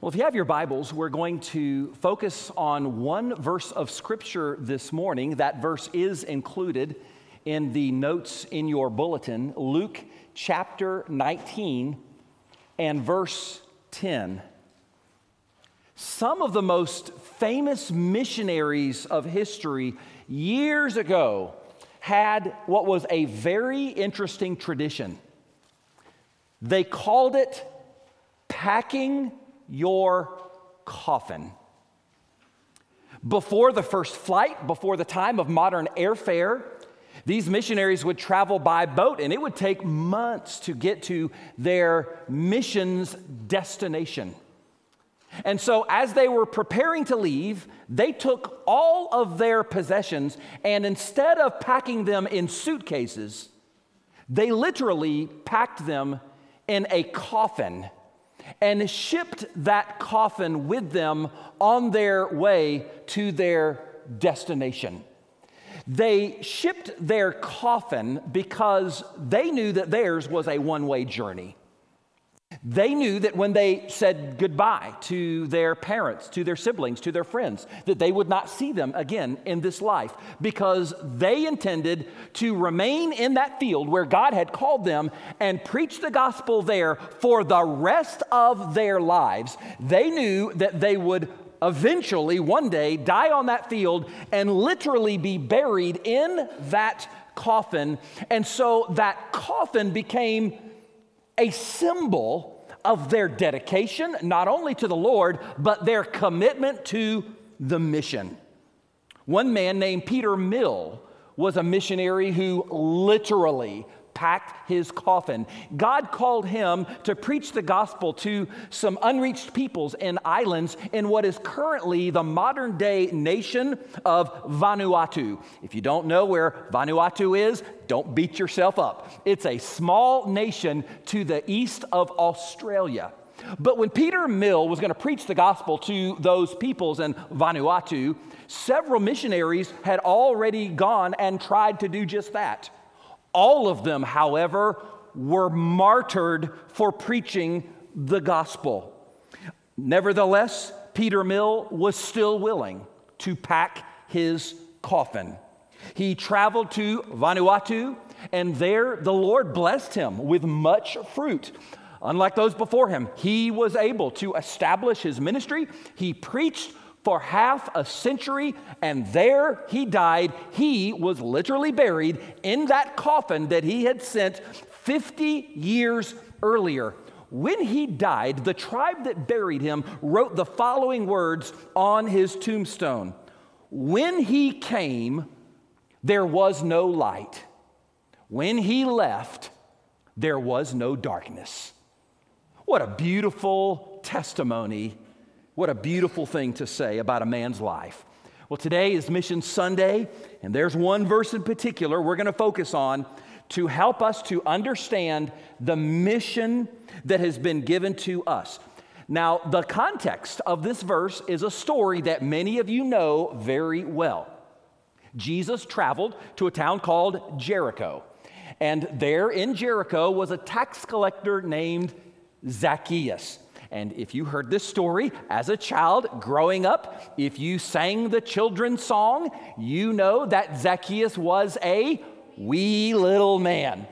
[0.00, 4.56] Well, if you have your Bibles, we're going to focus on one verse of Scripture
[4.58, 5.34] this morning.
[5.34, 6.96] That verse is included
[7.44, 10.02] in the notes in your bulletin Luke
[10.32, 11.98] chapter 19
[12.78, 13.60] and verse
[13.90, 14.40] 10.
[15.96, 19.92] Some of the most famous missionaries of history
[20.26, 21.52] years ago
[21.98, 25.18] had what was a very interesting tradition.
[26.62, 27.66] They called it
[28.48, 29.32] packing
[29.70, 30.38] your
[30.84, 31.52] coffin.
[33.26, 36.62] Before the first flight, before the time of modern airfare,
[37.26, 42.18] these missionaries would travel by boat and it would take months to get to their
[42.28, 43.14] mission's
[43.46, 44.34] destination.
[45.44, 50.84] And so, as they were preparing to leave, they took all of their possessions and
[50.84, 53.48] instead of packing them in suitcases,
[54.28, 56.20] they literally packed them
[56.66, 57.88] in a coffin
[58.60, 61.28] and shipped that coffin with them
[61.60, 63.84] on their way to their
[64.18, 65.04] destination.
[65.86, 71.56] They shipped their coffin because they knew that theirs was a one way journey.
[72.62, 77.24] They knew that when they said goodbye to their parents, to their siblings, to their
[77.24, 82.54] friends, that they would not see them again in this life because they intended to
[82.54, 87.44] remain in that field where God had called them and preach the gospel there for
[87.44, 89.56] the rest of their lives.
[89.80, 91.30] They knew that they would
[91.62, 97.98] eventually, one day, die on that field and literally be buried in that coffin.
[98.28, 100.58] And so that coffin became
[101.40, 107.24] a symbol of their dedication, not only to the Lord, but their commitment to
[107.58, 108.36] the mission.
[109.24, 110.98] One man named Peter Milne
[111.36, 113.86] was a missionary who literally
[114.20, 115.46] packed his coffin.
[115.74, 121.24] God called him to preach the gospel to some unreached peoples and islands in what
[121.24, 125.42] is currently the modern day nation of Vanuatu.
[125.62, 129.10] If you don't know where Vanuatu is, don't beat yourself up.
[129.24, 133.14] It's a small nation to the east of Australia.
[133.58, 138.16] But when Peter Milne was going to preach the gospel to those peoples in Vanuatu,
[138.48, 142.68] several missionaries had already gone and tried to do just that.
[143.32, 144.82] All of them, however,
[145.14, 148.92] were martyred for preaching the gospel.
[149.76, 152.86] Nevertheless, Peter Milne was still willing
[153.18, 155.36] to pack his coffin.
[155.94, 157.96] He traveled to Vanuatu,
[158.32, 161.52] and there the Lord blessed him with much fruit.
[162.02, 165.68] Unlike those before him, he was able to establish his ministry.
[165.94, 166.72] He preached
[167.02, 170.32] for half a century, and there he died.
[170.50, 174.38] He was literally buried in that coffin that he had sent
[174.82, 176.94] 50 years earlier.
[177.30, 183.14] When he died, the tribe that buried him wrote the following words on his tombstone
[183.70, 185.26] When he came,
[186.02, 187.44] there was no light.
[188.28, 189.50] When he left,
[190.16, 191.72] there was no darkness.
[192.64, 194.96] What a beautiful testimony
[195.54, 198.04] what a beautiful thing to say about a man's life.
[198.48, 200.08] Well, today is Mission Sunday,
[200.42, 203.06] and there's one verse in particular we're going to focus on
[203.50, 206.68] to help us to understand the mission
[207.04, 208.60] that has been given to us.
[209.08, 213.84] Now, the context of this verse is a story that many of you know very
[213.84, 214.32] well.
[215.16, 218.04] Jesus traveled to a town called Jericho,
[218.60, 221.92] and there in Jericho was a tax collector named
[222.48, 223.39] Zacchaeus.
[223.70, 228.20] And if you heard this story as a child growing up, if you sang the
[228.20, 232.02] children's song, you know that Zacchaeus was a
[232.36, 233.86] wee little man.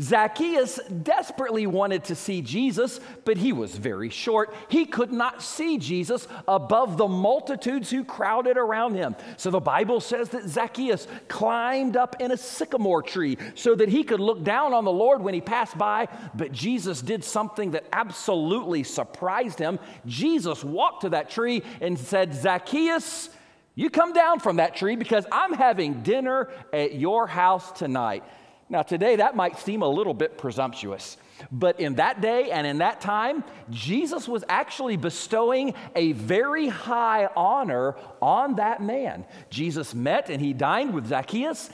[0.00, 4.54] Zacchaeus desperately wanted to see Jesus, but he was very short.
[4.68, 9.16] He could not see Jesus above the multitudes who crowded around him.
[9.36, 14.02] So the Bible says that Zacchaeus climbed up in a sycamore tree so that he
[14.02, 16.08] could look down on the Lord when he passed by.
[16.34, 19.78] But Jesus did something that absolutely surprised him.
[20.06, 23.30] Jesus walked to that tree and said, Zacchaeus,
[23.74, 28.22] you come down from that tree because I'm having dinner at your house tonight.
[28.68, 31.16] Now, today that might seem a little bit presumptuous,
[31.52, 37.28] but in that day and in that time, Jesus was actually bestowing a very high
[37.36, 39.26] honor on that man.
[39.50, 41.70] Jesus met and he dined with Zacchaeus.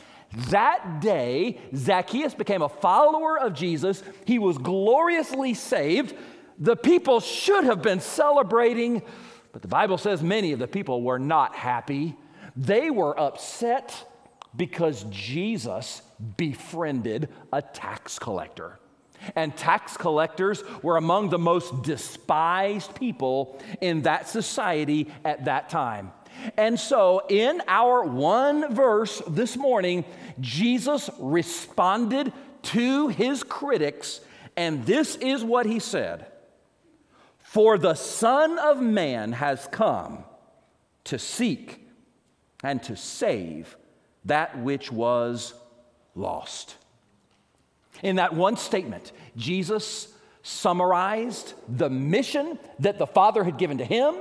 [0.49, 4.03] That day, Zacchaeus became a follower of Jesus.
[4.25, 6.15] He was gloriously saved.
[6.59, 9.03] The people should have been celebrating,
[9.53, 12.17] but the Bible says many of the people were not happy.
[12.57, 14.07] They were upset
[14.57, 16.03] because Jesus
[16.37, 18.79] befriended a tax collector.
[19.37, 26.13] And tax collectors were among the most despised people in that society at that time.
[26.57, 30.05] And so, in our one verse this morning,
[30.41, 32.33] Jesus responded
[32.63, 34.21] to his critics,
[34.57, 36.27] and this is what he said
[37.39, 40.25] For the Son of Man has come
[41.05, 41.87] to seek
[42.63, 43.77] and to save
[44.25, 45.55] that which was
[46.15, 46.77] lost.
[48.03, 50.09] In that one statement, Jesus
[50.43, 54.15] summarized the mission that the Father had given to him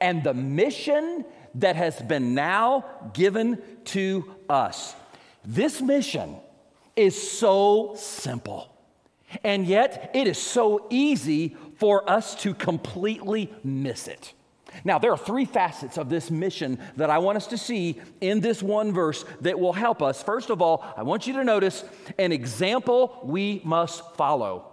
[0.00, 1.24] and the mission
[1.56, 4.94] that has been now given to us.
[5.44, 6.36] This mission
[6.96, 8.74] is so simple,
[9.42, 14.32] and yet it is so easy for us to completely miss it.
[14.84, 18.40] Now, there are three facets of this mission that I want us to see in
[18.40, 20.22] this one verse that will help us.
[20.22, 21.84] First of all, I want you to notice
[22.18, 24.66] an example we must follow.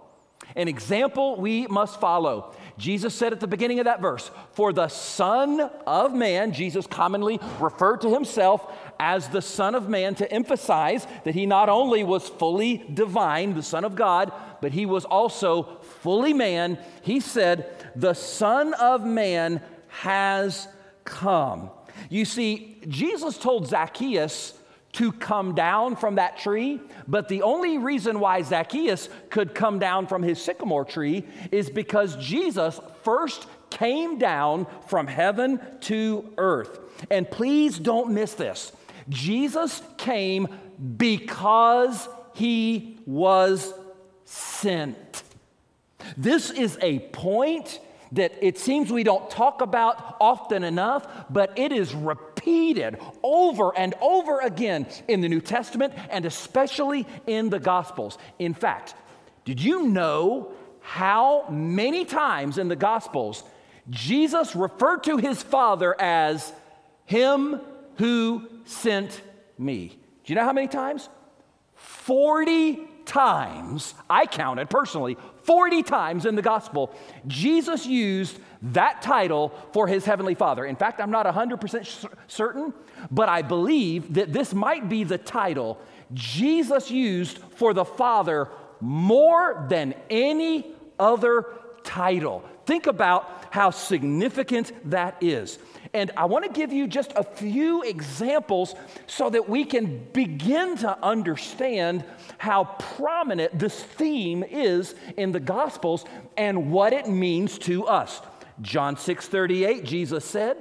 [0.56, 2.54] An example we must follow.
[2.78, 7.40] Jesus said at the beginning of that verse, For the Son of Man, Jesus commonly
[7.60, 12.28] referred to himself as the Son of Man to emphasize that he not only was
[12.28, 15.64] fully divine, the Son of God, but he was also
[16.00, 16.78] fully man.
[17.02, 20.68] He said, The Son of Man has
[21.04, 21.70] come.
[22.08, 24.54] You see, Jesus told Zacchaeus
[24.92, 30.06] to come down from that tree, but the only reason why Zacchaeus could come down
[30.06, 36.80] from his sycamore tree is because Jesus first came down from heaven to earth.
[37.10, 38.72] And please don't miss this.
[39.08, 40.48] Jesus came
[40.96, 43.74] because he was
[44.24, 45.22] sent.
[46.16, 47.80] This is a point
[48.12, 53.94] that it seems we don't talk about often enough, but it is repeated over and
[54.00, 58.18] over again in the New Testament and especially in the Gospels.
[58.38, 58.94] In fact,
[59.44, 63.44] did you know how many times in the Gospels
[63.90, 66.52] Jesus referred to his Father as
[67.06, 67.60] Him
[67.96, 69.20] who sent
[69.58, 69.88] me?
[70.24, 71.08] Do you know how many times?
[71.74, 75.16] 40 times, I counted personally,
[75.48, 76.94] 40 times in the gospel,
[77.26, 80.66] Jesus used that title for his heavenly father.
[80.66, 82.74] In fact, I'm not 100% certain,
[83.10, 85.80] but I believe that this might be the title
[86.12, 88.50] Jesus used for the Father
[88.82, 91.46] more than any other
[91.82, 92.44] title.
[92.66, 95.58] Think about how significant that is.
[95.94, 98.74] And I want to give you just a few examples
[99.06, 102.04] so that we can begin to understand
[102.38, 102.64] how
[102.96, 106.04] prominent this theme is in the Gospels
[106.36, 108.20] and what it means to us.
[108.60, 110.56] John 6 38, Jesus said,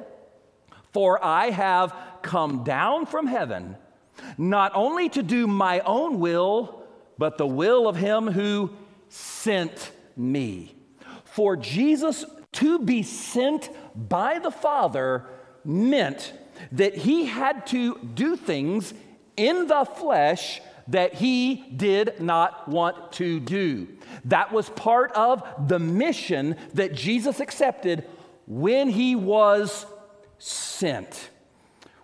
[0.94, 3.76] For I have come down from heaven
[4.38, 6.84] not only to do my own will,
[7.18, 8.72] but the will of him who
[9.10, 10.76] sent me.
[11.26, 15.26] For Jesus to be sent by the Father
[15.66, 16.34] meant
[16.72, 18.94] that he had to do things
[19.36, 23.88] in the flesh that he did not want to do.
[24.26, 28.06] That was part of the mission that Jesus accepted
[28.46, 29.86] when he was
[30.38, 31.30] sent.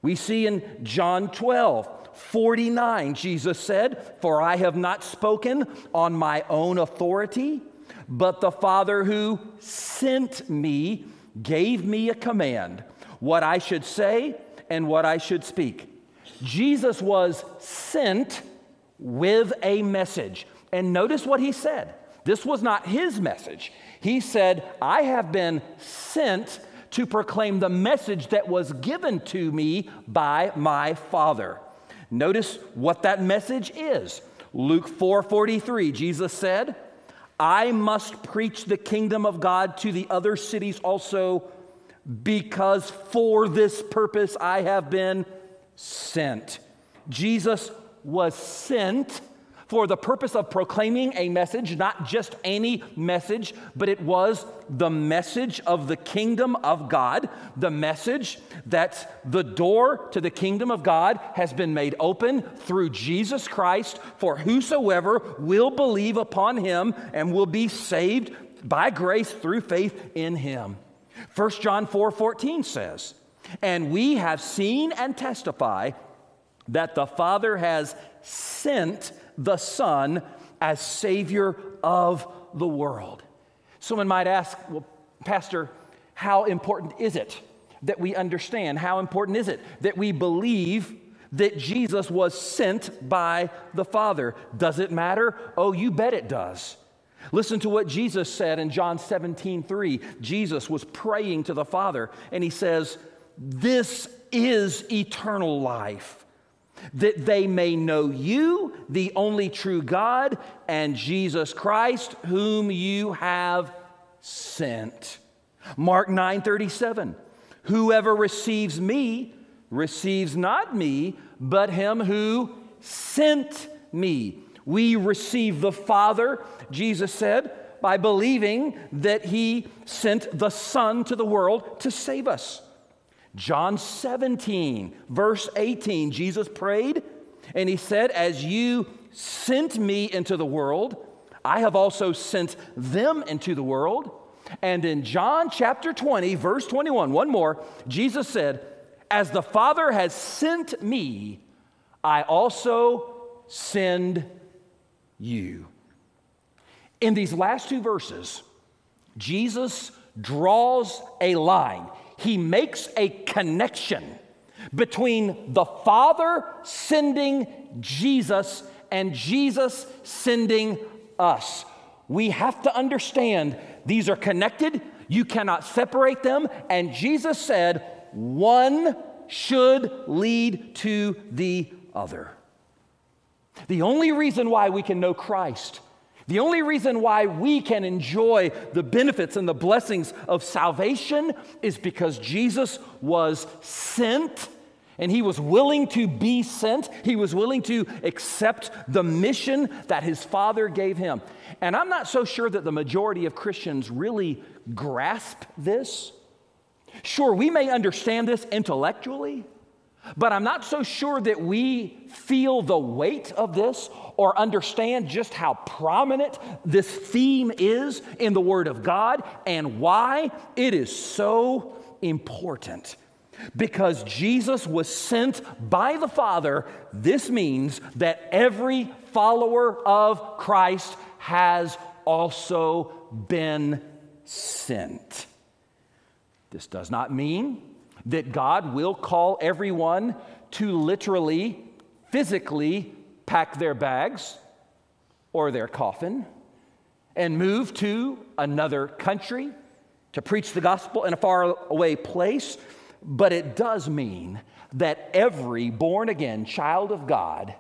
[0.02, 6.44] We see in John 12, 49, Jesus said, For I have not spoken on my
[6.50, 7.62] own authority,
[8.10, 11.06] but the Father who sent me
[11.42, 12.84] gave me a command
[13.20, 14.36] what I should say
[14.70, 15.90] and what I should speak.
[16.42, 18.42] Jesus was sent
[19.00, 20.48] with a message.
[20.72, 21.94] And notice what he said.
[22.26, 23.72] This was not his message.
[24.00, 26.60] He said, I have been sent
[26.92, 31.60] to proclaim the message that was given to me by my Father.
[32.12, 34.22] Notice what that message is.
[34.54, 36.76] Luke 4:43, Jesus said,
[37.40, 41.52] I must preach the kingdom of God to the other cities also,
[42.24, 45.26] because for this purpose I have been
[45.76, 46.60] sent.
[47.10, 47.72] Jesus
[48.04, 49.22] was sent
[49.74, 54.92] for the purpose of proclaiming a message, not just any message, but it was the
[54.92, 57.28] message of the kingdom of God,
[57.58, 58.38] the message
[58.68, 63.98] that the door to the kingdom of God has been made open through Jesus Christ
[64.20, 68.32] for whosoever will believe upon him and will be saved
[68.64, 70.78] by grace through faith in him.
[71.36, 73.16] 1 John 4 14 says,
[73.64, 75.94] And we have seen and testify
[76.68, 80.22] that the Father has sent the Son
[80.62, 83.24] as Savior of the world.
[83.80, 84.86] Someone might ask, Well,
[85.26, 85.70] Pastor,
[86.14, 87.40] how important is it
[87.84, 88.80] that we understand?
[88.80, 90.96] How important is it that we believe
[91.34, 94.36] that Jesus was sent by the Father?
[94.56, 95.36] Does it matter?
[95.58, 96.78] Oh, you bet it does.
[97.32, 100.00] Listen to what Jesus said in John 17, 3.
[100.22, 102.98] Jesus was praying to the Father, and he says,
[103.38, 106.23] This is eternal life,
[106.94, 110.38] that they may know you, the only true God,
[110.68, 113.74] and Jesus Christ, whom you have
[114.22, 115.20] sent.
[115.78, 117.16] Mark 9, 37.
[117.64, 119.34] Whoever receives me
[119.70, 124.40] receives not me, but him who sent me.
[124.66, 127.52] We receive the Father, Jesus said,
[127.82, 132.62] by believing that he sent the Son to the world to save us.
[133.36, 137.04] John 17, verse 18, Jesus prayed
[137.56, 140.96] and he said, As you sent me into the world,
[141.44, 144.12] I have also sent them into the world.
[144.62, 148.66] And in John chapter 20, verse 21, one more, Jesus said,
[149.10, 151.40] As the Father has sent me,
[152.04, 153.16] I also
[153.48, 154.26] send
[155.20, 155.68] you.
[157.02, 158.44] In these last two verses,
[159.18, 161.88] Jesus draws a line,
[162.18, 164.04] he makes a connection
[164.74, 167.48] between the Father sending
[167.80, 170.78] Jesus and Jesus sending
[171.20, 171.66] us.
[172.08, 178.96] We have to understand these are connected, you cannot separate them, and Jesus said, one
[179.28, 182.32] should lead to the other.
[183.68, 185.80] The only reason why we can know Christ,
[186.28, 191.78] the only reason why we can enjoy the benefits and the blessings of salvation is
[191.78, 194.50] because Jesus was sent
[194.98, 196.90] and he was willing to be sent.
[197.04, 201.22] He was willing to accept the mission that his Father gave him.
[201.62, 204.42] And I'm not so sure that the majority of Christians really
[204.74, 206.12] grasp this.
[207.02, 209.46] Sure, we may understand this intellectually,
[210.16, 215.34] but I'm not so sure that we feel the weight of this or understand just
[215.34, 221.76] how prominent this theme is in the Word of God and why it is so
[222.02, 222.96] important.
[223.56, 231.78] Because Jesus was sent by the Father, this means that every follower of Christ has
[232.06, 232.92] also
[233.28, 233.82] been
[234.26, 235.26] sent.
[236.52, 237.62] This does not mean
[238.06, 240.16] that God will call everyone
[240.52, 241.64] to literally,
[242.12, 242.94] physically
[243.34, 244.38] pack their bags
[245.32, 246.24] or their coffin
[247.16, 249.50] and move to another country
[250.12, 252.60] to preach the gospel in a faraway place.
[253.02, 254.40] But it does mean
[254.74, 257.56] that every born again child of God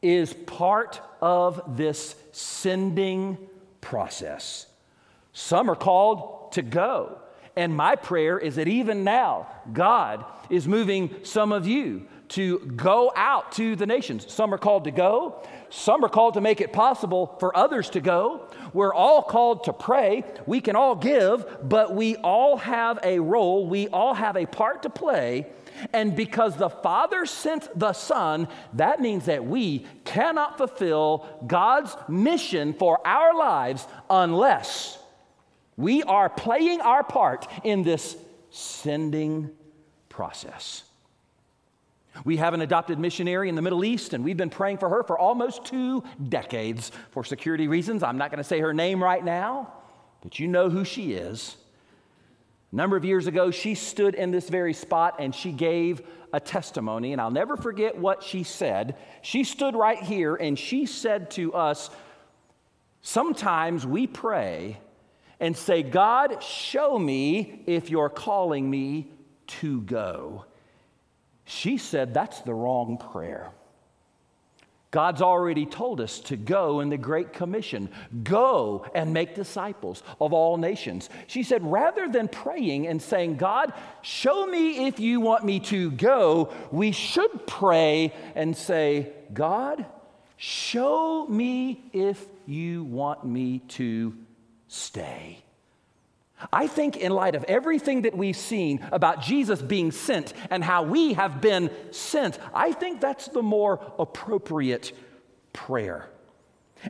[0.00, 3.36] is part of this sending
[3.82, 4.66] process.
[5.34, 7.18] Some are called to go
[7.56, 13.12] and my prayer is that even now, God is moving some of you to go
[13.14, 14.32] out to the nations.
[14.32, 18.00] Some are called to go, some are called to make it possible for others to
[18.00, 18.48] go.
[18.72, 20.24] We're all called to pray.
[20.46, 24.82] We can all give, but we all have a role, we all have a part
[24.82, 25.46] to play.
[25.92, 32.72] And because the Father sent the Son, that means that we cannot fulfill God's mission
[32.72, 34.98] for our lives unless
[35.76, 38.16] we are playing our part in this
[38.50, 39.50] sending
[40.08, 40.82] process.
[42.24, 45.02] We have an adopted missionary in the Middle East, and we've been praying for her
[45.02, 48.02] for almost two decades for security reasons.
[48.02, 49.72] I'm not going to say her name right now,
[50.22, 51.56] but you know who she is.
[52.72, 56.40] A number of years ago, she stood in this very spot and she gave a
[56.40, 58.96] testimony, and I'll never forget what she said.
[59.22, 61.90] She stood right here and she said to us,
[63.02, 64.80] Sometimes we pray
[65.38, 69.12] and say, God, show me if you're calling me
[69.46, 70.44] to go.
[71.46, 73.52] She said, That's the wrong prayer.
[74.96, 77.90] God's already told us to go in the Great Commission.
[78.22, 81.10] Go and make disciples of all nations.
[81.26, 85.90] She said, rather than praying and saying, God, show me if you want me to
[85.90, 89.84] go, we should pray and say, God,
[90.36, 94.16] show me if you want me to
[94.68, 95.42] stay.
[96.52, 100.82] I think, in light of everything that we've seen about Jesus being sent and how
[100.82, 104.92] we have been sent, I think that's the more appropriate
[105.52, 106.10] prayer.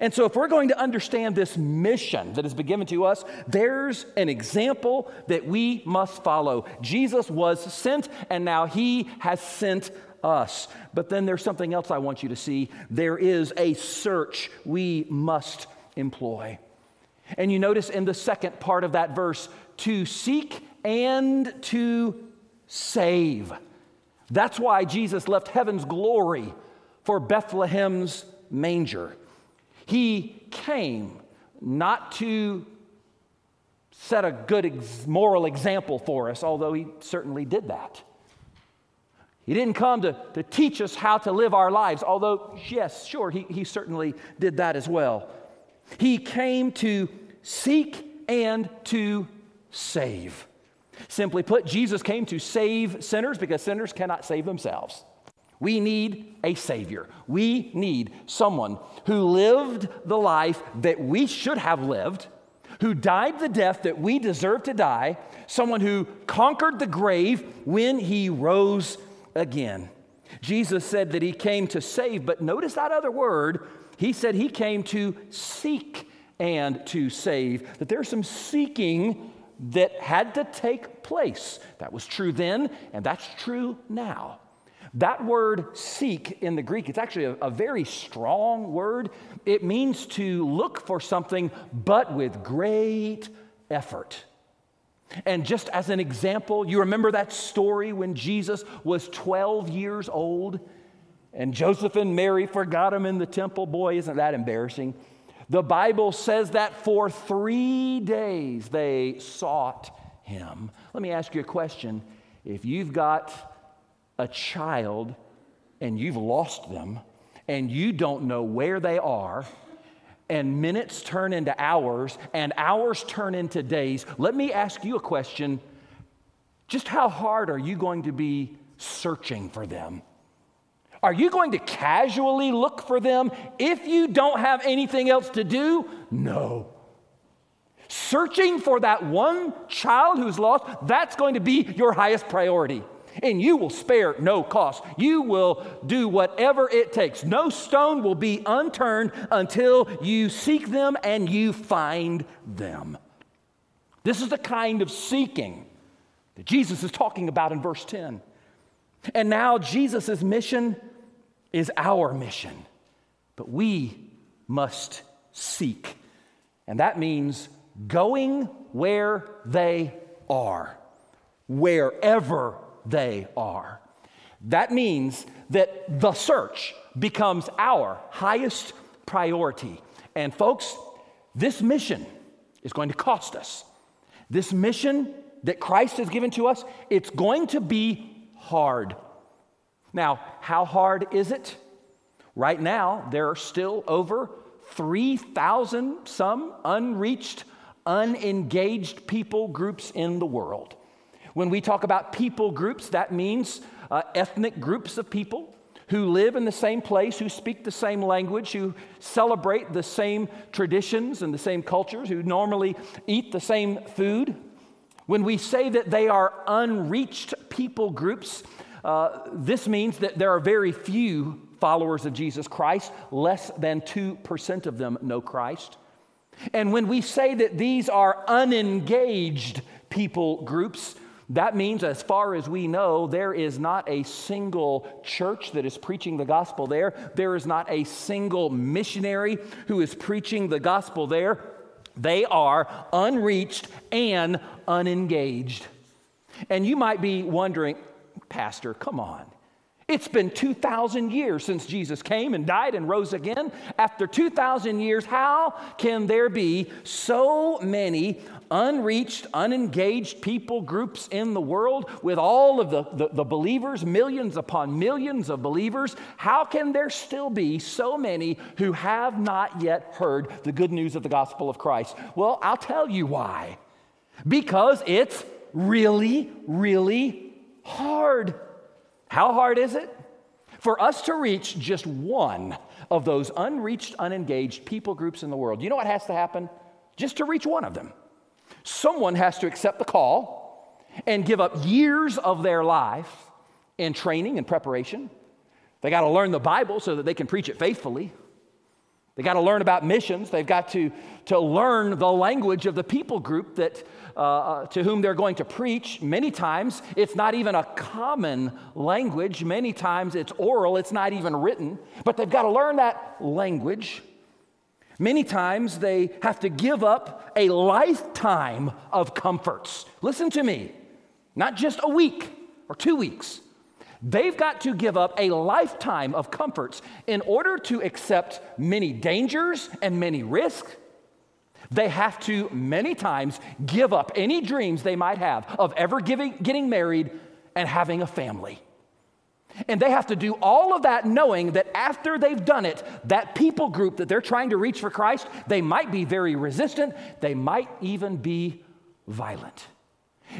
[0.00, 3.24] And so, if we're going to understand this mission that has been given to us,
[3.46, 6.66] there's an example that we must follow.
[6.80, 9.92] Jesus was sent, and now he has sent
[10.24, 10.66] us.
[10.92, 12.68] But then there's something else I want you to see.
[12.90, 16.58] There is a search we must employ.
[17.36, 22.28] And you notice in the second part of that verse, to seek and to
[22.66, 23.52] save.
[24.30, 26.52] That's why Jesus left heaven's glory
[27.04, 29.16] for Bethlehem's manger.
[29.86, 31.20] He came
[31.60, 32.66] not to
[33.92, 38.02] set a good ex- moral example for us, although he certainly did that.
[39.44, 43.30] He didn't come to, to teach us how to live our lives, although, yes, sure,
[43.30, 45.28] he, he certainly did that as well.
[45.98, 47.08] He came to
[47.42, 49.26] seek and to
[49.70, 50.46] save.
[51.08, 55.04] Simply put, Jesus came to save sinners because sinners cannot save themselves.
[55.60, 57.08] We need a Savior.
[57.26, 62.26] We need someone who lived the life that we should have lived,
[62.80, 65.16] who died the death that we deserve to die,
[65.46, 68.98] someone who conquered the grave when he rose
[69.34, 69.88] again.
[70.40, 73.66] Jesus said that he came to save, but notice that other word.
[73.96, 79.32] He said he came to seek and to save, that there's some seeking
[79.70, 81.58] that had to take place.
[81.78, 84.40] That was true then, and that's true now.
[84.94, 89.10] That word seek in the Greek, it's actually a, a, very strong word.
[89.44, 93.28] It means to look for something, but with great
[93.70, 94.24] effort.
[95.24, 100.60] And just as an example, you remember that story when Jesus was 12 years old
[101.36, 103.66] and Joseph and Mary forgot him in the temple?
[103.66, 104.94] Boy, isn't that embarrassing?
[105.50, 110.70] The Bible says that for three days they sought him.
[110.94, 112.02] Let me ask you a question.
[112.44, 113.32] If you've got
[114.18, 115.14] a child
[115.80, 117.00] and you've lost them
[117.46, 119.44] and you don't know where they are,
[120.28, 125.00] and minutes turn into hours and hours turn into days, let me ask you a
[125.00, 125.60] question.
[126.66, 130.02] Just how hard are you going to be searching for them?
[131.06, 135.44] Are you going to casually look for them if you don't have anything else to
[135.44, 135.88] do?
[136.10, 136.74] No.
[137.86, 142.82] Searching for that one child who's lost, that's going to be your highest priority.
[143.22, 144.82] And you will spare no cost.
[144.98, 147.22] You will do whatever it takes.
[147.22, 152.98] No stone will be unturned until you seek them and you find them.
[154.02, 155.66] This is the kind of seeking
[156.34, 158.20] that Jesus is talking about in verse 10.
[159.14, 160.74] And now Jesus' mission
[161.52, 162.66] is our mission,
[163.36, 164.10] but we
[164.48, 165.96] must seek.
[166.66, 167.48] And that means
[167.86, 169.94] going where they
[170.28, 170.76] are,
[171.48, 173.80] wherever they are.
[174.42, 178.72] That means that the search becomes our highest
[179.06, 179.80] priority.
[180.14, 180.76] And folks,
[181.34, 182.06] this mission
[182.62, 183.64] is going to cost us.
[184.30, 188.96] This mission that Christ has given to us, it's going to be hard.
[189.96, 191.56] Now, how hard is it?
[192.36, 194.30] Right now, there are still over
[194.72, 197.44] 3,000 some unreached,
[197.86, 200.74] unengaged people groups in the world.
[201.32, 205.56] When we talk about people groups, that means uh, ethnic groups of people
[205.88, 210.28] who live in the same place, who speak the same language, who celebrate the same
[210.52, 214.36] traditions and the same cultures, who normally eat the same food.
[215.06, 218.42] When we say that they are unreached people groups,
[218.86, 224.66] uh, this means that there are very few followers of Jesus Christ, less than 2%
[224.66, 225.76] of them know Christ.
[226.52, 230.94] And when we say that these are unengaged people groups,
[231.30, 235.76] that means, as far as we know, there is not a single church that is
[235.76, 236.94] preaching the gospel there.
[237.16, 241.40] There is not a single missionary who is preaching the gospel there.
[241.96, 245.66] They are unreached and unengaged.
[246.48, 247.76] And you might be wondering,
[248.28, 249.26] Pastor, come on.
[249.88, 253.52] It's been 2,000 years since Jesus came and died and rose again.
[253.78, 261.40] After 2,000 years, how can there be so many unreached, unengaged people groups in the
[261.40, 265.94] world with all of the, the, the, believers, millions upon millions of believers?
[266.16, 270.96] How can there still be so many who have not yet heard the good news
[270.96, 271.94] of the gospel of Christ?
[272.16, 273.56] Well, I'll tell you why.
[274.26, 277.25] Because it's really, really
[277.66, 278.34] hard.
[279.08, 279.94] How hard is it?
[280.60, 282.56] For us to reach just one
[282.90, 286.48] of those unreached, unengaged people groups in the world, you know what has to happen?
[286.96, 287.92] Just to reach one of them,
[288.64, 293.10] someone has to accept the call and give up years of their life
[293.76, 295.10] in training and preparation.
[295.82, 298.12] They got to learn the Bible so that they can preach it faithfully.
[299.16, 300.28] They got to learn about missions.
[300.28, 300.92] They've got to,
[301.26, 303.82] to learn the language of the people group that
[304.16, 306.00] uh, uh, to whom they're going to preach.
[306.00, 309.44] Many times, it's not even a common language.
[309.44, 314.02] Many times, it's oral, it's not even written, but they've got to learn that language.
[314.98, 319.84] Many times, they have to give up a lifetime of comforts.
[320.00, 320.72] Listen to me,
[321.34, 322.30] not just a week
[322.70, 323.40] or two weeks.
[324.02, 329.68] They've got to give up a lifetime of comforts in order to accept many dangers
[329.82, 330.76] and many risks
[331.70, 336.36] They have to, many times, give up any dreams they might have of ever giving,
[336.42, 337.10] getting married
[337.54, 338.60] and having a family.
[339.68, 343.34] And they have to do all of that knowing that after they've done it, that
[343.34, 347.34] people group that they're trying to reach for Christ, they might be very resistant, they
[347.34, 348.62] might even be
[349.08, 349.66] violent.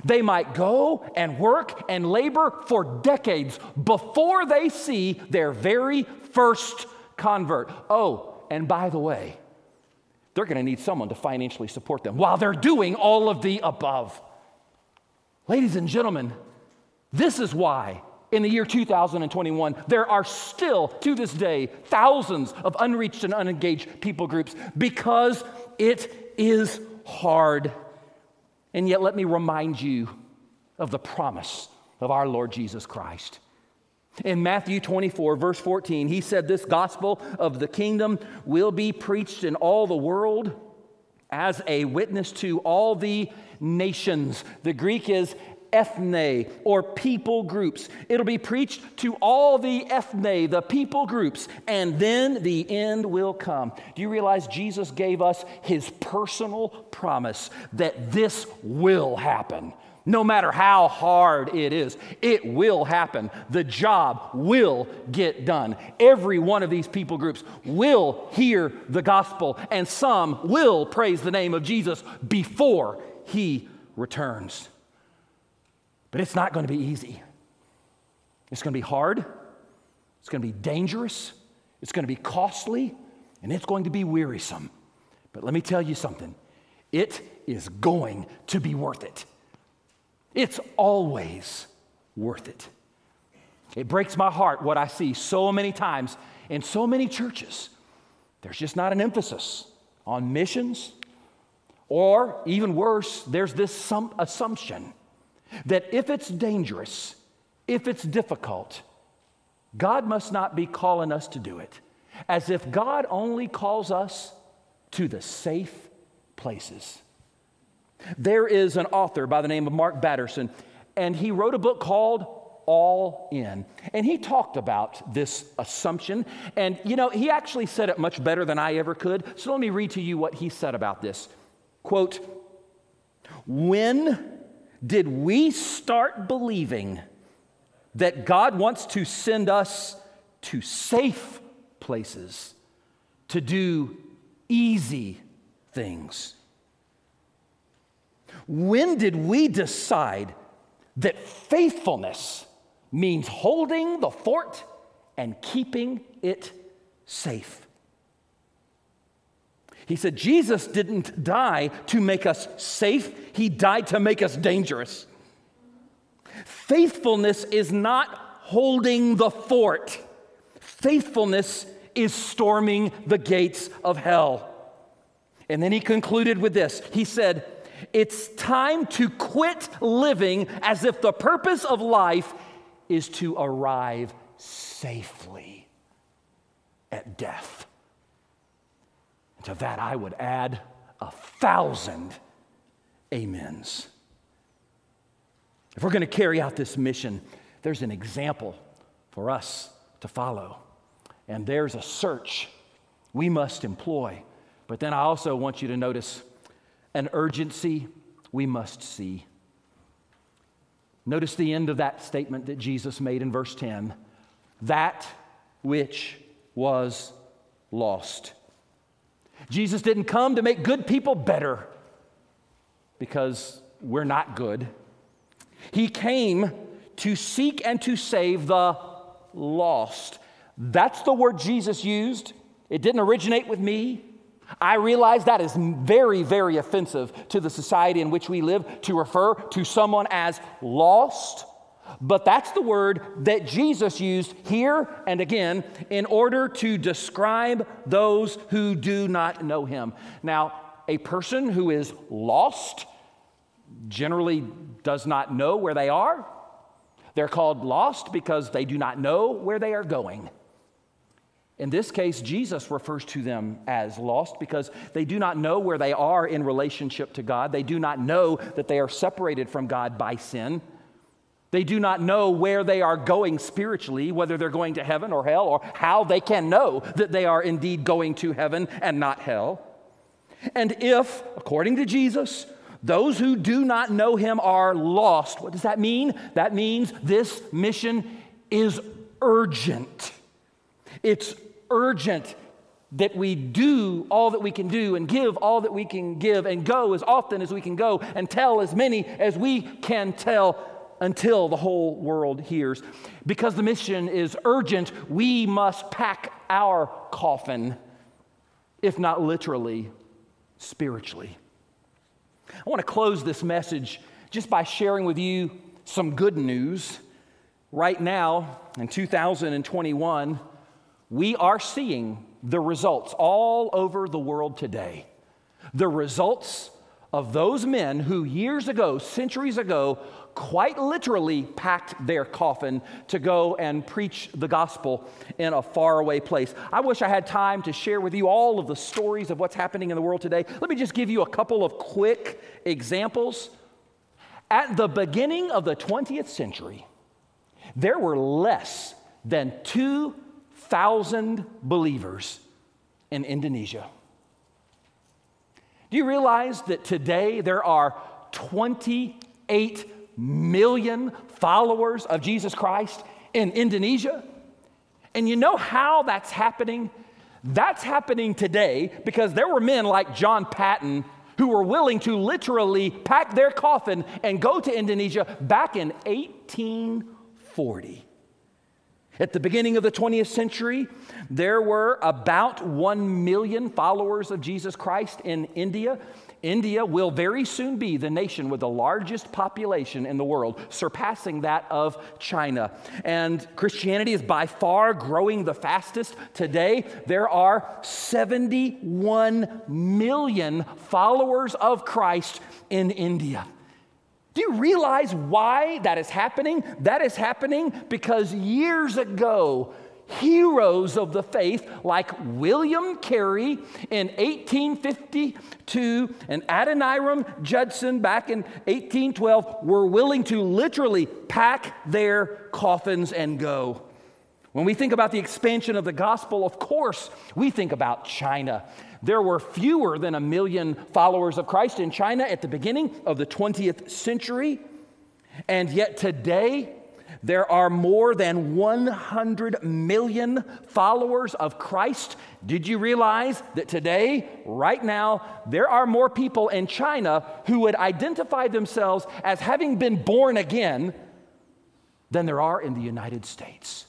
[0.05, 6.87] They might go and work and labor for decades before they see their very first
[7.16, 7.70] convert.
[7.88, 9.38] Oh, and by the way,
[10.35, 13.61] they're going to need someone to financially support them while they're doing all of the
[13.62, 14.20] above.
[15.49, 16.33] Ladies and gentlemen,
[17.12, 22.77] this is why in the year 2021 there are still to this day thousands of
[22.81, 25.42] unreached and unengaged people groups because
[25.79, 27.72] it is hard.
[28.77, 30.11] And yet, let me remind you
[30.79, 33.39] of the promise of our Lord Jesus Christ.
[34.23, 39.45] In Matthew 24, verse 14, he said, This gospel of the kingdom will be preached
[39.45, 40.53] in all the world
[41.31, 44.45] as a witness to all the nations.
[44.62, 45.35] The Greek is
[45.73, 47.89] ethne or people groups.
[48.09, 53.35] It'll be preached to all the ethne, the people groups, and then the end will
[53.35, 53.73] come.
[53.95, 59.73] Do you realize Jesus gave us his personal promise that this will happen?
[60.09, 63.29] No matter how hard it is, it will happen.
[63.51, 65.77] The job will get done.
[65.99, 71.33] Every one of these people groups will hear the gospel, and some will praise the
[71.33, 74.69] name of Jesus before he returns.
[76.17, 77.23] But it's not going to be easy.
[78.51, 79.23] It's going to be hard,
[80.21, 81.35] it's going to be dangerous,
[81.83, 82.95] it's going to be costly,
[83.43, 84.71] and it's going to be wearisome.
[85.35, 86.35] But let me tell you something
[86.91, 89.27] it is going to be worth it.
[90.33, 91.67] It's always
[92.17, 92.67] worth it.
[93.77, 96.17] It breaks my heart what I see so many times
[96.49, 97.69] in so many churches.
[98.41, 99.67] There's just not an emphasis
[100.07, 100.93] on missions,
[101.91, 104.95] or even worse, there's this assumption
[105.67, 107.15] that if it's dangerous,
[107.67, 108.83] if it's difficult,
[109.77, 111.81] God must not be calling us to do it,
[112.29, 114.33] as if God only calls us
[114.93, 115.75] to the safe
[116.37, 117.03] places.
[118.19, 120.51] There is an author by the name of Mark Batterson,
[120.97, 122.27] and he wrote a book called
[122.67, 123.65] All In.
[123.93, 126.25] And he talked about this assumption.
[126.57, 129.25] And, you know, he actually said it much better than I ever could.
[129.39, 131.29] So let me read to you what he said about this.
[131.83, 132.21] Quote,
[133.47, 134.36] when
[134.87, 137.01] did we start believing
[137.94, 139.96] that God wants to send us
[140.42, 141.40] to safe
[141.81, 142.55] places
[143.29, 143.96] to do
[144.49, 145.20] easy
[145.72, 146.35] things?
[148.46, 150.35] When did we decide
[150.99, 152.46] that faithfulness
[152.92, 154.62] means holding the fort
[155.16, 156.53] and keeping it
[157.07, 157.66] safe?
[159.87, 165.07] He said, Jesus didn't die to make us safe, He died to make us dangerous.
[166.44, 168.09] Faithfulness is not
[168.40, 169.99] holding the fort,
[170.61, 174.53] faithfulness is storming the gates of hell.
[175.49, 177.44] And then he concluded with this He said,
[177.92, 182.33] it's time to quit living as if the purpose of life
[182.88, 185.68] is to arrive safely
[186.90, 187.66] at death.
[189.47, 190.61] To that, I would add
[191.01, 192.13] a thousand
[193.13, 193.87] amens.
[195.77, 197.23] If we're going to carry out this mission,
[197.63, 198.59] there's an example
[199.13, 200.59] for us to follow.
[201.29, 202.49] And there's a search
[203.13, 204.21] we must employ.
[204.67, 206.23] But then I also want you to notice
[206.93, 207.87] an urgency
[208.33, 209.27] we must see.
[211.05, 213.95] Notice the end of that statement that Jesus made in verse 10
[214.63, 215.07] that
[215.63, 216.17] which
[216.57, 217.13] was
[217.71, 218.33] lost.
[219.51, 221.66] Jesus didn't come to make good people better
[222.99, 224.66] because we're not good.
[225.70, 226.51] He came
[226.96, 228.79] to seek and to save the
[229.35, 230.18] lost.
[230.57, 232.33] That's the word Jesus used.
[232.70, 234.05] It didn't originate with me.
[234.61, 238.96] I realize that is very, very offensive to the society in which we live to
[238.96, 241.44] refer to someone as lost.
[242.01, 248.37] But that's the word that Jesus used here and again in order to describe those
[248.51, 249.95] who do not know him.
[250.23, 252.87] Now, a person who is lost
[253.89, 254.45] generally
[254.83, 256.27] does not know where they are.
[257.15, 260.29] They're called lost because they do not know where they are going.
[261.59, 265.79] In this case, Jesus refers to them as lost because they do not know where
[265.79, 267.51] they are in relationship to God.
[267.51, 270.61] They do not know that they are separated from God by sin.
[271.57, 275.25] They do not know where they are going spiritually, whether they're going to heaven or
[275.25, 279.21] hell, or how they can know that they are indeed going to heaven and not
[279.21, 279.66] hell.
[280.55, 282.45] And if, according to Jesus,
[282.83, 286.12] those who do not know him are lost, what does that mean?
[286.35, 288.19] That means this mission
[288.51, 288.79] is
[289.23, 290.12] urgent.
[291.03, 291.35] It's
[291.71, 292.35] urgent
[292.92, 296.45] that we do all that we can do and give all that we can give
[296.45, 300.12] and go as often as we can go and tell as many as we can
[300.12, 302.83] tell until the whole world hears.
[303.25, 307.77] Because the mission is urgent, we must pack our coffin,
[308.83, 309.91] if not literally,
[310.59, 311.37] spiritually.
[312.49, 315.51] I want to close this message just by sharing with you
[315.85, 316.99] some good news.
[317.73, 320.41] Right now, in 2021,
[321.11, 325.07] we are seeing the results all over the world today.
[325.75, 326.71] The results
[327.13, 329.99] of those men who years ago, centuries ago,
[330.37, 336.55] quite literally packed their coffin to go and preach the gospel in a faraway place.
[336.70, 339.57] I wish I had time to share with you all of the stories of what's
[339.57, 340.44] happening in the world today.
[340.61, 343.49] Let me just give you a couple of quick examples.
[344.51, 346.87] At the beginning of the 20th century,
[347.75, 348.94] there were less
[349.25, 352.40] than 2,000 believers
[353.11, 353.87] in Indonesia.
[355.90, 357.94] Do you realize that today there are
[358.33, 364.25] 28 million followers of Jesus Christ in Indonesia.
[365.15, 366.91] And you know how that's happening?
[367.45, 371.05] That's happening today because there were men like John Patton
[371.39, 378.07] who were willing to literally pack their coffin and go to Indonesia back in 1840.
[379.19, 380.89] At the beginning of the 20th century,
[381.31, 385.99] there were about 1 million followers of Jesus Christ in India.
[386.42, 391.40] India will very soon be the nation with the largest population in the world, surpassing
[391.40, 392.70] that of China.
[393.05, 396.14] And Christianity is by far growing the fastest.
[396.35, 403.46] Today, there are 71 million followers of Christ in India.
[404.35, 406.62] Do you realize why that is happening?
[406.81, 409.72] That is happening because years ago,
[410.09, 413.59] heroes of the faith like William Carey
[413.90, 423.12] in 1852 and Adoniram Judson back in 1812 were willing to literally pack their coffins
[423.12, 423.83] and go.
[424.53, 428.64] When we think about the expansion of the gospel, of course, we think about China.
[429.03, 433.19] There were fewer than a million followers of Christ in China at the beginning of
[433.19, 434.61] the 20th century.
[435.47, 436.76] And yet today,
[437.27, 442.17] there are more than 100 million followers of Christ.
[442.47, 447.75] Did you realize that today, right now, there are more people in China who would
[447.75, 450.95] identify themselves as having been born again
[452.12, 453.87] than there are in the United States?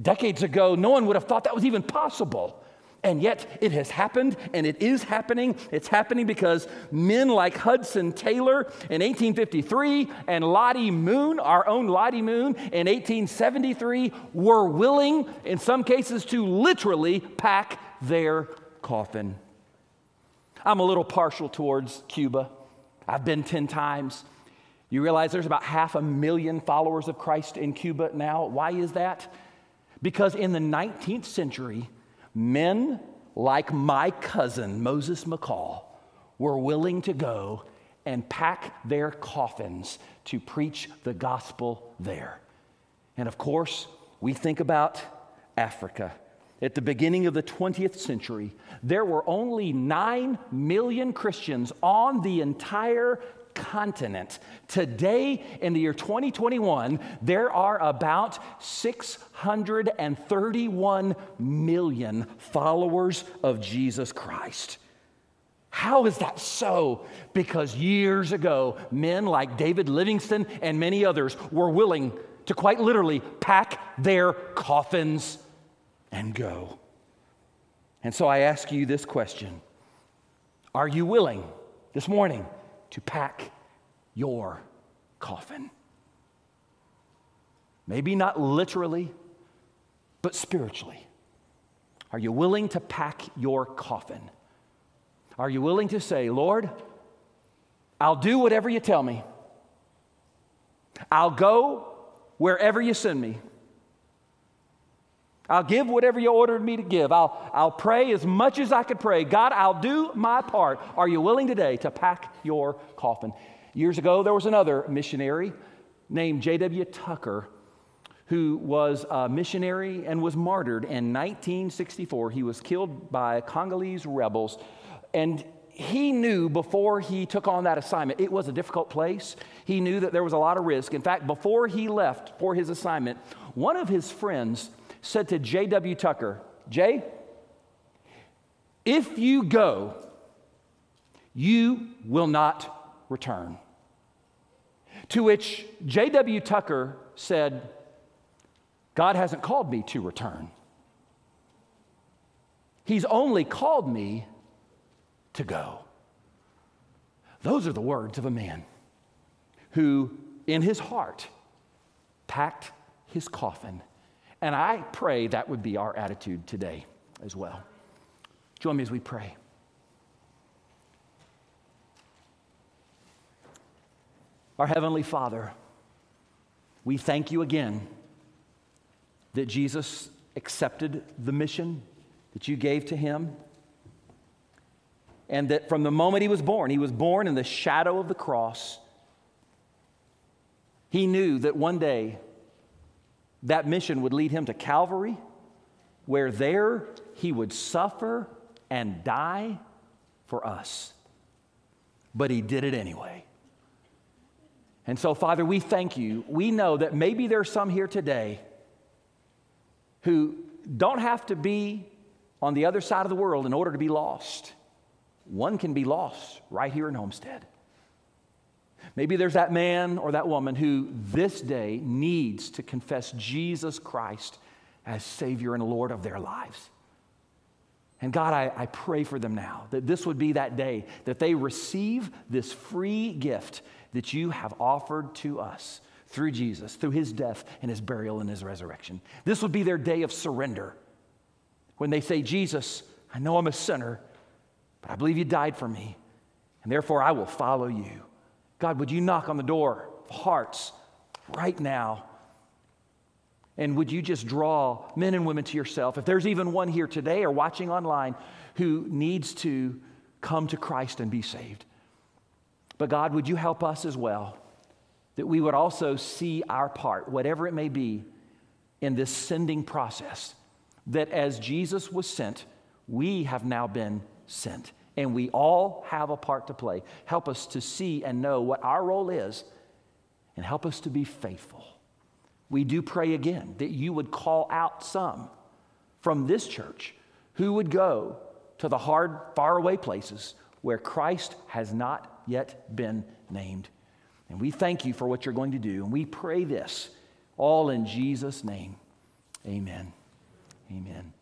[0.00, 2.62] Decades ago, no one would have thought that was even possible.
[3.06, 5.54] And yet it has happened and it is happening.
[5.70, 12.20] It's happening because men like Hudson Taylor in 1853 and Lottie Moon, our own Lottie
[12.20, 18.48] Moon, in 1873, were willing, in some cases, to literally pack their
[18.82, 19.36] coffin.
[20.64, 22.50] I'm a little partial towards Cuba.
[23.06, 24.24] I've been 10 times.
[24.90, 28.46] You realize there's about half a million followers of Christ in Cuba now.
[28.46, 29.32] Why is that?
[30.02, 31.88] Because in the 19th century,
[32.36, 33.00] men
[33.34, 35.84] like my cousin, Moses McCall,
[36.38, 37.64] were willing to go
[38.04, 42.38] and pack their coffins to preach the gospel there.
[43.16, 43.88] And of course,
[44.20, 45.00] we think about
[45.56, 46.12] Africa.
[46.60, 52.42] At the beginning of the 20th century, there were only 9 million Christians on the
[52.42, 53.20] entire
[53.56, 54.38] continent.
[54.68, 64.78] Today, in the year 2021, there are about 631 million followers of Jesus Christ.
[65.70, 67.04] How is that so?
[67.34, 72.12] Because years ago, men like David Livingstone and many others were willing
[72.46, 75.38] to quite literally pack their coffins
[76.10, 76.78] and go.
[78.02, 79.60] And so I ask you this question
[80.74, 81.44] Are you willing
[81.92, 82.46] this morning
[82.96, 83.50] to pack
[84.14, 84.62] your
[85.18, 85.68] coffin.
[87.86, 89.12] Maybe not literally,
[90.22, 91.06] but spiritually.
[92.10, 94.22] Are you willing to pack your coffin?
[95.38, 96.70] Are you willing to say, Lord,
[98.00, 99.22] I'll do whatever you tell me.
[101.12, 101.98] I'll go
[102.38, 103.38] wherever you send me.
[105.48, 107.12] I'll give whatever you ordered me to give.
[107.12, 109.24] I'll, I'll pray as much as I could pray.
[109.24, 110.80] God, I'll do my part.
[110.96, 113.32] Are you willing today to pack your coffin?
[113.74, 115.52] Years ago, there was another missionary
[116.08, 116.84] named J.W.
[116.86, 117.48] Tucker
[118.26, 122.30] who was a missionary and was martyred in 1964.
[122.30, 124.58] He was killed by Congolese rebels
[125.14, 129.36] And he knew before he took on that assignment, it was a difficult place.
[129.66, 130.94] He knew that there was a lot of risk.
[130.94, 133.18] In fact, before he left for his assignment,
[133.54, 134.70] one of his friends
[135.06, 135.94] said to J.W.
[135.94, 137.04] Tucker, Jay,
[138.84, 139.94] if you go,
[141.34, 143.58] you will not return.
[145.10, 146.40] To which J.W.
[146.40, 147.68] Tucker said,
[148.94, 150.50] God hasn't called me to return.
[152.84, 154.26] He's only called me
[155.34, 155.80] to go.
[157.42, 158.64] Those are the words of a man
[159.72, 160.10] who,
[160.46, 161.28] in his heart,
[162.26, 162.72] packed
[163.06, 163.82] his coffin.
[164.46, 166.86] And I pray that would be our attitude today
[167.20, 167.64] as well.
[168.60, 169.34] Join me as we pray.
[174.56, 175.52] Our Heavenly Father,
[176.84, 177.88] we thank you again
[179.34, 181.82] that Jesus accepted the mission
[182.32, 183.34] that you gave to him
[185.28, 188.06] and that from the moment he was born, he was born in the shadow of
[188.06, 188.78] the cross.
[190.90, 192.20] He knew that one day
[193.44, 195.16] that mission would lead him to Calvary,
[196.06, 198.28] where there he would suffer
[198.70, 199.58] and die
[200.26, 200.92] for us.
[202.14, 203.24] But he did it anyway.
[204.86, 206.24] And so, Father, we thank you.
[206.28, 208.40] We know that maybe there's some here today
[210.02, 210.36] who
[210.76, 211.86] don't have to be
[212.40, 214.52] on the other side of the world in order to be lost
[215.26, 217.44] one can be lost right here in Homestead.
[218.94, 224.38] Maybe there's that man or that woman who this day needs to confess Jesus Christ
[224.86, 226.70] as Savior and Lord of their lives.
[228.00, 231.18] And God, I, I, pray for them now that this would be that day that
[231.18, 233.62] they receive this free gift
[233.94, 238.28] that you have offered to us through Jesus, through his death and his burial and
[238.28, 239.00] his resurrection.
[239.24, 240.76] This would be their day of surrender
[241.78, 244.00] when they say, Jesus, I know I'm a sinner,
[244.82, 245.96] but I believe you died for me,
[246.62, 248.02] and therefore I will follow you.
[248.58, 250.72] God, would you knock on the door of hearts
[251.34, 252.04] right now?
[253.58, 255.98] And would you just draw men and women to yourself?
[255.98, 258.14] If there's even one here today or watching online
[258.56, 259.80] who needs to
[260.20, 261.64] come to Christ and be saved.
[262.78, 264.36] But God, would you help us as well
[265.16, 268.04] that we would also see our part, whatever it may be,
[268.80, 270.34] in this sending process?
[270.88, 272.44] That as Jesus was sent,
[272.88, 274.72] we have now been sent.
[274.96, 276.82] And we all have a part to play.
[277.04, 279.44] Help us to see and know what our role is
[280.36, 281.64] and help us to be faithful.
[282.48, 285.28] We do pray again that you would call out some
[286.00, 286.94] from this church
[287.34, 288.16] who would go
[288.58, 293.68] to the hard, faraway places where Christ has not yet been named.
[294.28, 295.84] And we thank you for what you're going to do.
[295.84, 296.90] And we pray this
[297.36, 298.76] all in Jesus' name.
[299.46, 299.92] Amen.
[300.70, 301.12] Amen.